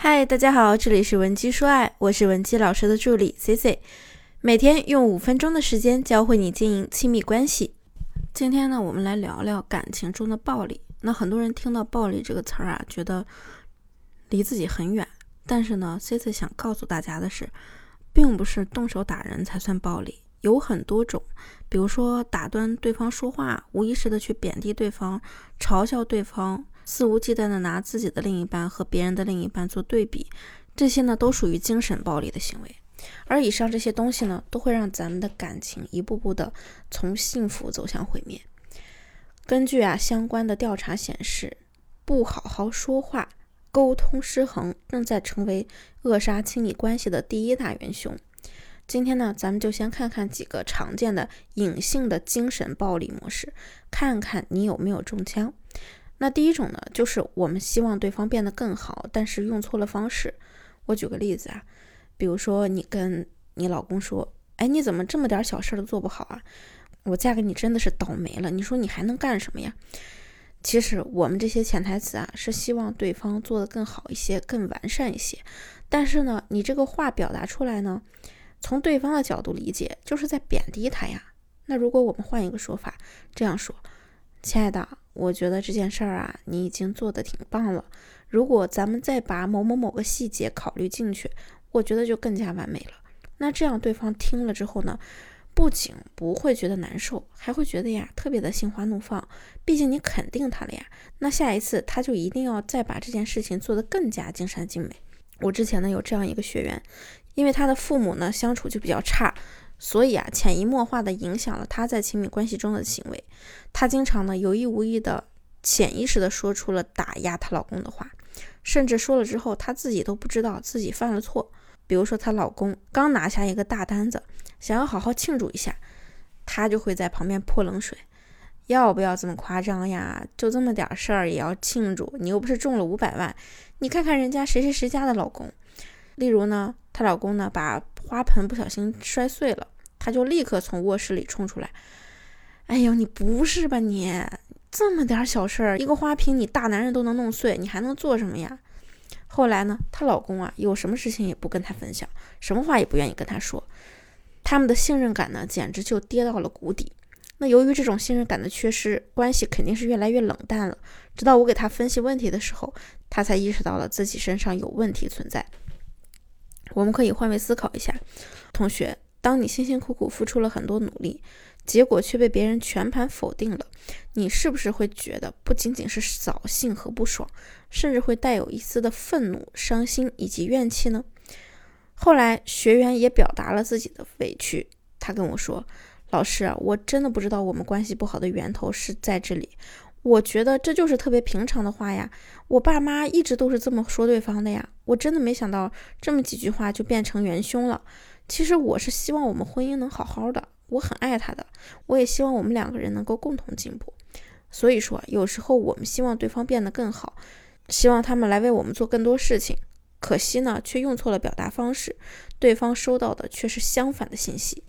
[0.00, 3.82] 嗨，大家好，这里是文姬说爱，我是文姬老师的助理 C C，
[4.40, 7.74] 每天用五分钟的时间教会你经营亲密关系。
[8.32, 10.80] 今天呢，我们来聊聊感情中的暴力。
[11.00, 13.26] 那很多人听到暴力这个词儿啊，觉得
[14.28, 15.06] 离自己很远。
[15.44, 17.50] 但是呢，C C 想告诉大家的是，
[18.12, 21.20] 并不是动手打人才算暴力，有很多种。
[21.68, 25.20] 比如说打断对方说话，无意识的去贬低对方，
[25.58, 26.64] 嘲笑对方。
[26.90, 30.26] 肆无忌惮的拿自己的另一半和别人的另一半做对比，
[30.74, 32.76] 这些呢都属于精神暴力的行为。
[33.26, 36.50] 而以上这些东西呢，都会让咱们的感情一步步的
[36.90, 38.40] 从幸福走向毁灭。
[39.44, 41.58] 根据啊相关的调查显示，
[42.06, 43.28] 不好好说话、
[43.70, 45.68] 沟通失衡，正在成为
[46.04, 48.16] 扼杀亲密关系的第一大元凶。
[48.86, 53.52] 今天呢，咱们就先看看几个常见的隐性的精神暴力模式，
[53.90, 55.52] 看看你有没有中枪。
[56.18, 60.34] 那第一种呢，就是我们希望对方变得更好，但是用错了方式。
[60.86, 61.62] 我举个例子啊，
[62.16, 66.42] 比如说你跟你老公说：“哎，你怎么这么点小事都做不好啊？
[67.04, 69.74] 我嫁给你真的是倒霉了。”你说你还能干什么呀？
[70.60, 75.38] 其实我们这些潜台词啊，是希望对方做得更好一些，更完善一些。
[75.88, 78.02] 但是呢，你这个话表达出来呢，
[78.60, 81.22] 从对方的角度理解，就是在贬低他呀。
[81.66, 82.98] 那如果我们换一个说法，
[83.34, 83.76] 这样说。
[84.42, 87.84] 亲爱的，我觉得这件事儿啊，你已经做得挺棒了。
[88.28, 91.30] 如果咱们再把某某某个细节考虑进去，
[91.72, 92.92] 我觉得就更加完美了。
[93.38, 94.98] 那这样对方听了之后呢，
[95.54, 99.26] 不仅不会觉得难受，还会觉得呀特别的心花怒放。
[99.64, 100.86] 毕竟你肯定他了呀，
[101.18, 104.90] 那下一次他就一定要再把这件事情做得更加尽善尽美。
[105.40, 106.82] 我之前呢有这样一个学员，
[107.34, 109.34] 因为他的父母呢相处就比较差。
[109.78, 113.24] 所以啊，潜移默化的影响了她在亲密关系中的行为。
[113.72, 115.28] 她经常呢有意无意的、
[115.62, 118.10] 潜意识的说出了打压她老公的话，
[118.62, 121.50] 甚至说了之后，她自己都不知道自己犯了错。
[121.86, 124.22] 比如说，她老公刚拿下一个大单子，
[124.60, 125.76] 想要好好庆祝一下，
[126.44, 127.96] 她就会在旁边泼冷水
[128.68, 130.26] ：“要不要这么夸张呀？
[130.36, 132.12] 就这么点事儿也要庆祝？
[132.20, 133.34] 你又不是中了五百万，
[133.78, 135.50] 你看看人家谁谁谁家的老公。”
[136.16, 139.66] 例如呢，她老公呢把花盆不小心摔碎了，
[139.98, 141.70] 她就立刻从卧室里冲出来。
[142.66, 144.24] 哎呦，你不是吧你？
[144.70, 148.58] 这么点小事儿，一个花瓶你大男人都能弄碎，你还能做什么呀？
[149.26, 152.08] 后来呢，她老公啊有什么事情也不跟她分享，
[152.40, 153.62] 什么话也不愿意跟她说，
[154.42, 156.92] 他们的信任感呢简直就跌到了谷底。
[157.38, 160.76] 那由于这种信任感的缺失，关系肯定是越来越冷淡了。
[161.14, 162.74] 直到我给她分析问题的时候，
[163.08, 165.46] 她才意识到了自己身上有问题存在。
[166.74, 167.94] 我们可以换位思考一下，
[168.52, 171.22] 同学，当你辛辛苦苦付出了很多努力，
[171.64, 173.66] 结果却被别人全盘否定了，
[174.14, 177.28] 你是不是会觉得不仅仅是扫兴和不爽，
[177.70, 181.04] 甚至会带有一丝的愤怒、伤心以及怨气呢？
[181.94, 184.68] 后来学员也表达了自己的委屈，
[185.00, 185.66] 他跟我说
[186.10, 189.48] ：“老师，我真的不知道我们关系不好的源头是在这里。”
[190.08, 192.10] 我觉得这就是特别平常的话呀，
[192.48, 195.70] 我爸妈一直都是这么说对方的呀，我真的没想到
[196.00, 197.82] 这么几句话就变成元凶了。
[198.26, 201.46] 其实我是希望我们婚姻能好好的，我很爱他的，
[201.86, 203.92] 我也希望我们两个人能够共同进步。
[204.50, 207.14] 所以说，有时候我们希望对方变得更好，
[207.68, 209.56] 希望他们来为我们做更多事情，
[210.00, 211.96] 可惜呢，却用错了表达方式，
[212.38, 214.62] 对方收到的却是相反的信息，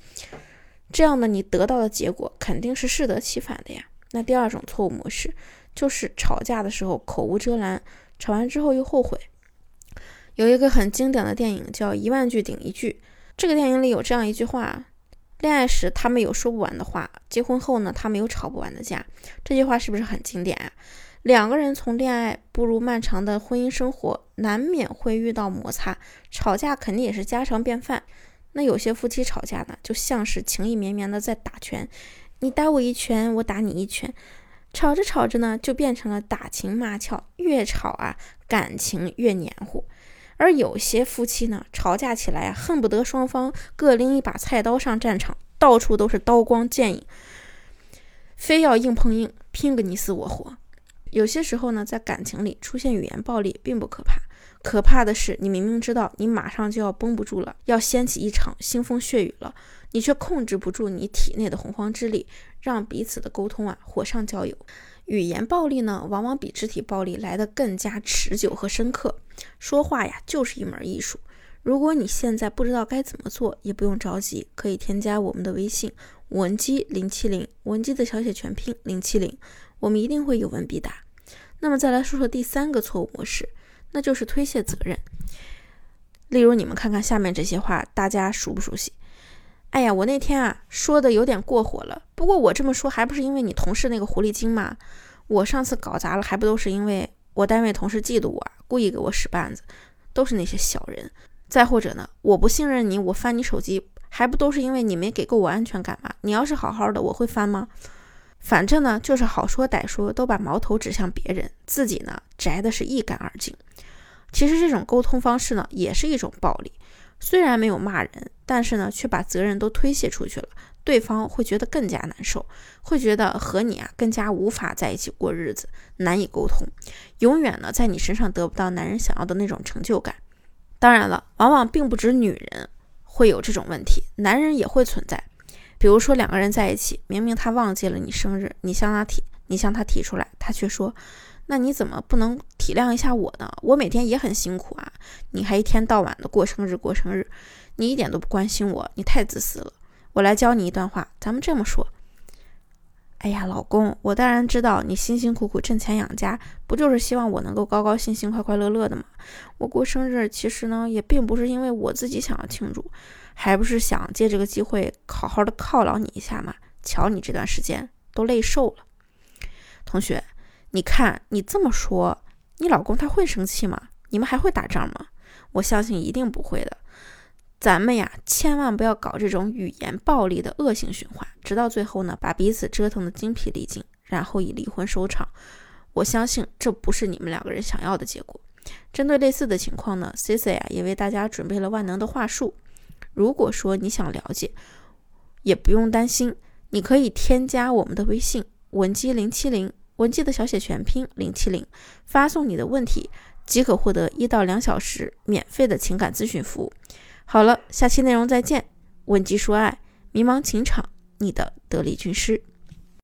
[0.91, 3.85] 这样呢，你得到的结果肯定是适得其反的呀。
[4.11, 5.33] 那第二种错误模式
[5.75, 7.81] 就是吵架的时候口无遮拦，
[8.17, 9.19] 吵完之后又后悔。
[10.35, 13.01] 有一个很经典的电影叫《一万句顶一句》，
[13.37, 14.85] 这个电影里有这样一句话：
[15.39, 19.05] 恋爱时他们有说不完的话，结婚后呢他们有吵不完的架。
[19.43, 20.71] 这句话是不是很经典啊？
[21.23, 25.97] 两个人从恋爱步入漫长的婚姻生活，难免会遇到摩擦，
[26.31, 28.01] 吵架肯定也是家常便饭。
[28.53, 31.87] 那有些夫妻吵架呢，就像是情意绵绵的在打拳。
[32.39, 34.13] 你打我一拳，我打你一拳，
[34.73, 38.17] 吵着吵着呢，就变成了打情骂俏，越吵啊，
[38.47, 39.85] 感情越黏糊。
[40.37, 47.05] 而有些夫妻呢，吵架起来啊，恨不得双方各拎一把菜刀上战场，到处都是刀光剑影，
[48.37, 50.55] 非要硬碰硬，拼个你死我活。
[51.11, 54.21] 有些时候呢，在感情里出现语言暴力并不可怕，
[54.61, 59.55] 可怕的是你明明知道你马上就要绷不住了，要掀起一场腥风血雨了。
[59.91, 62.27] 你却控制不住你体内的洪荒之力，
[62.61, 64.55] 让彼此的沟通啊火上浇油。
[65.05, 69.19] 语言暴力呢，往往比肢体暴力来得更加持久和深刻。
[69.57, 71.19] 说话呀，就是一门艺术。
[71.63, 75.91] 如果你现在不知道该怎么做，也不用着急，可以添加我们的微信
[76.27, 79.35] 文姬零七零，文姬的小写全拼零七零，
[79.79, 81.05] 我们一定会有问必答。
[81.61, 83.49] 那么再来说说第三个错误模式，
[83.91, 84.97] 那就是推卸责任。
[86.29, 88.93] 例如，你们看看下面这些话，大家熟不熟悉？
[89.71, 94.77] 哎呀，我那天啊说的有点过火了，不过我这么说还不是因为你同事那个狐狸精吗？
[95.27, 99.61] 我上次搞砸了，还不都是因为我单位同事嫉妒我，故意给我使绊子，
[100.13, 101.11] 都是那些小人。
[101.47, 106.11] 再或者呢，我不信任你，我翻你手机，还不都是因为你没给够我安全感吗？
[106.21, 107.67] 你要是好好的，我会翻吗？
[108.39, 113.55] 反正呢，就是好说歹说，都把矛头指向别人，自己呢摘的是一干二净。
[114.31, 116.71] 其实这种沟通方式呢，也是一种暴力。
[117.19, 120.47] 虽然没有骂人，但是呢，却把责任都推卸出去了，
[120.85, 122.45] 对方会觉得更加难受，
[122.81, 126.65] 会觉得和你啊更加无法在一起过日子，难以沟通，
[127.19, 130.15] 永远呢在你身上得不到男人想要的那种成就感。
[130.79, 132.69] 当然了，往往并不止女人
[133.03, 135.21] 会有这种问题，男人也会存在。
[135.79, 140.93] 比如说两个人在一起，明明他忘记了你生日，你向他提，你向他提出来，他却说。
[141.47, 143.51] 那你怎么不能体谅一下我呢？
[143.63, 144.91] 我每天也很辛苦啊，
[145.31, 147.27] 你还一天到晚的过生日过生日，
[147.77, 149.73] 你一点都不关心我，你太自私了。
[150.13, 151.87] 我来教你一段话，咱们这么说：
[153.19, 159.03] 哎呀，老公，我当然知道你辛辛苦苦挣钱养家，不就是希望我能够高高兴兴、快快乐乐的吗？
[159.57, 162.89] 我过生日其实呢，也并不是因为我自己想要庆祝，
[163.33, 166.55] 还不是想借这个机会好好的犒劳你一下嘛。
[166.81, 168.85] 瞧你这段时间都累瘦了，
[169.83, 170.23] 同学。
[170.71, 172.23] 你看，你这么说，
[172.59, 173.89] 你老公他会生气吗？
[174.11, 175.07] 你们还会打仗吗？
[175.51, 176.77] 我相信一定不会的。
[177.59, 185.27] 咱们呀，千万不要搞这种语言暴力的恶性循环，直到最后呢，把彼此折腾的精疲力尽，然后以离婚收场。
[185.93, 188.39] 我相信这不是你们两个人想要的结果。
[188.93, 192.53] 针对类似的情况呢，C C 啊也为大家准备了万能的话术。
[193.13, 194.51] 如果说你想了解，
[195.43, 196.33] 也不用担心，
[196.69, 199.71] 你可以添加我们的微信文姬零七零。
[199.97, 201.65] 文姬的小写全拼零七零，
[202.05, 203.09] 发送你的问题
[203.45, 206.71] 即可获得一到两小时免费的情感咨询服务。
[207.31, 208.65] 好了，下期内容再见。
[209.05, 209.77] 问及说爱，
[210.11, 210.89] 迷茫情场，
[211.19, 212.41] 你的得力军师。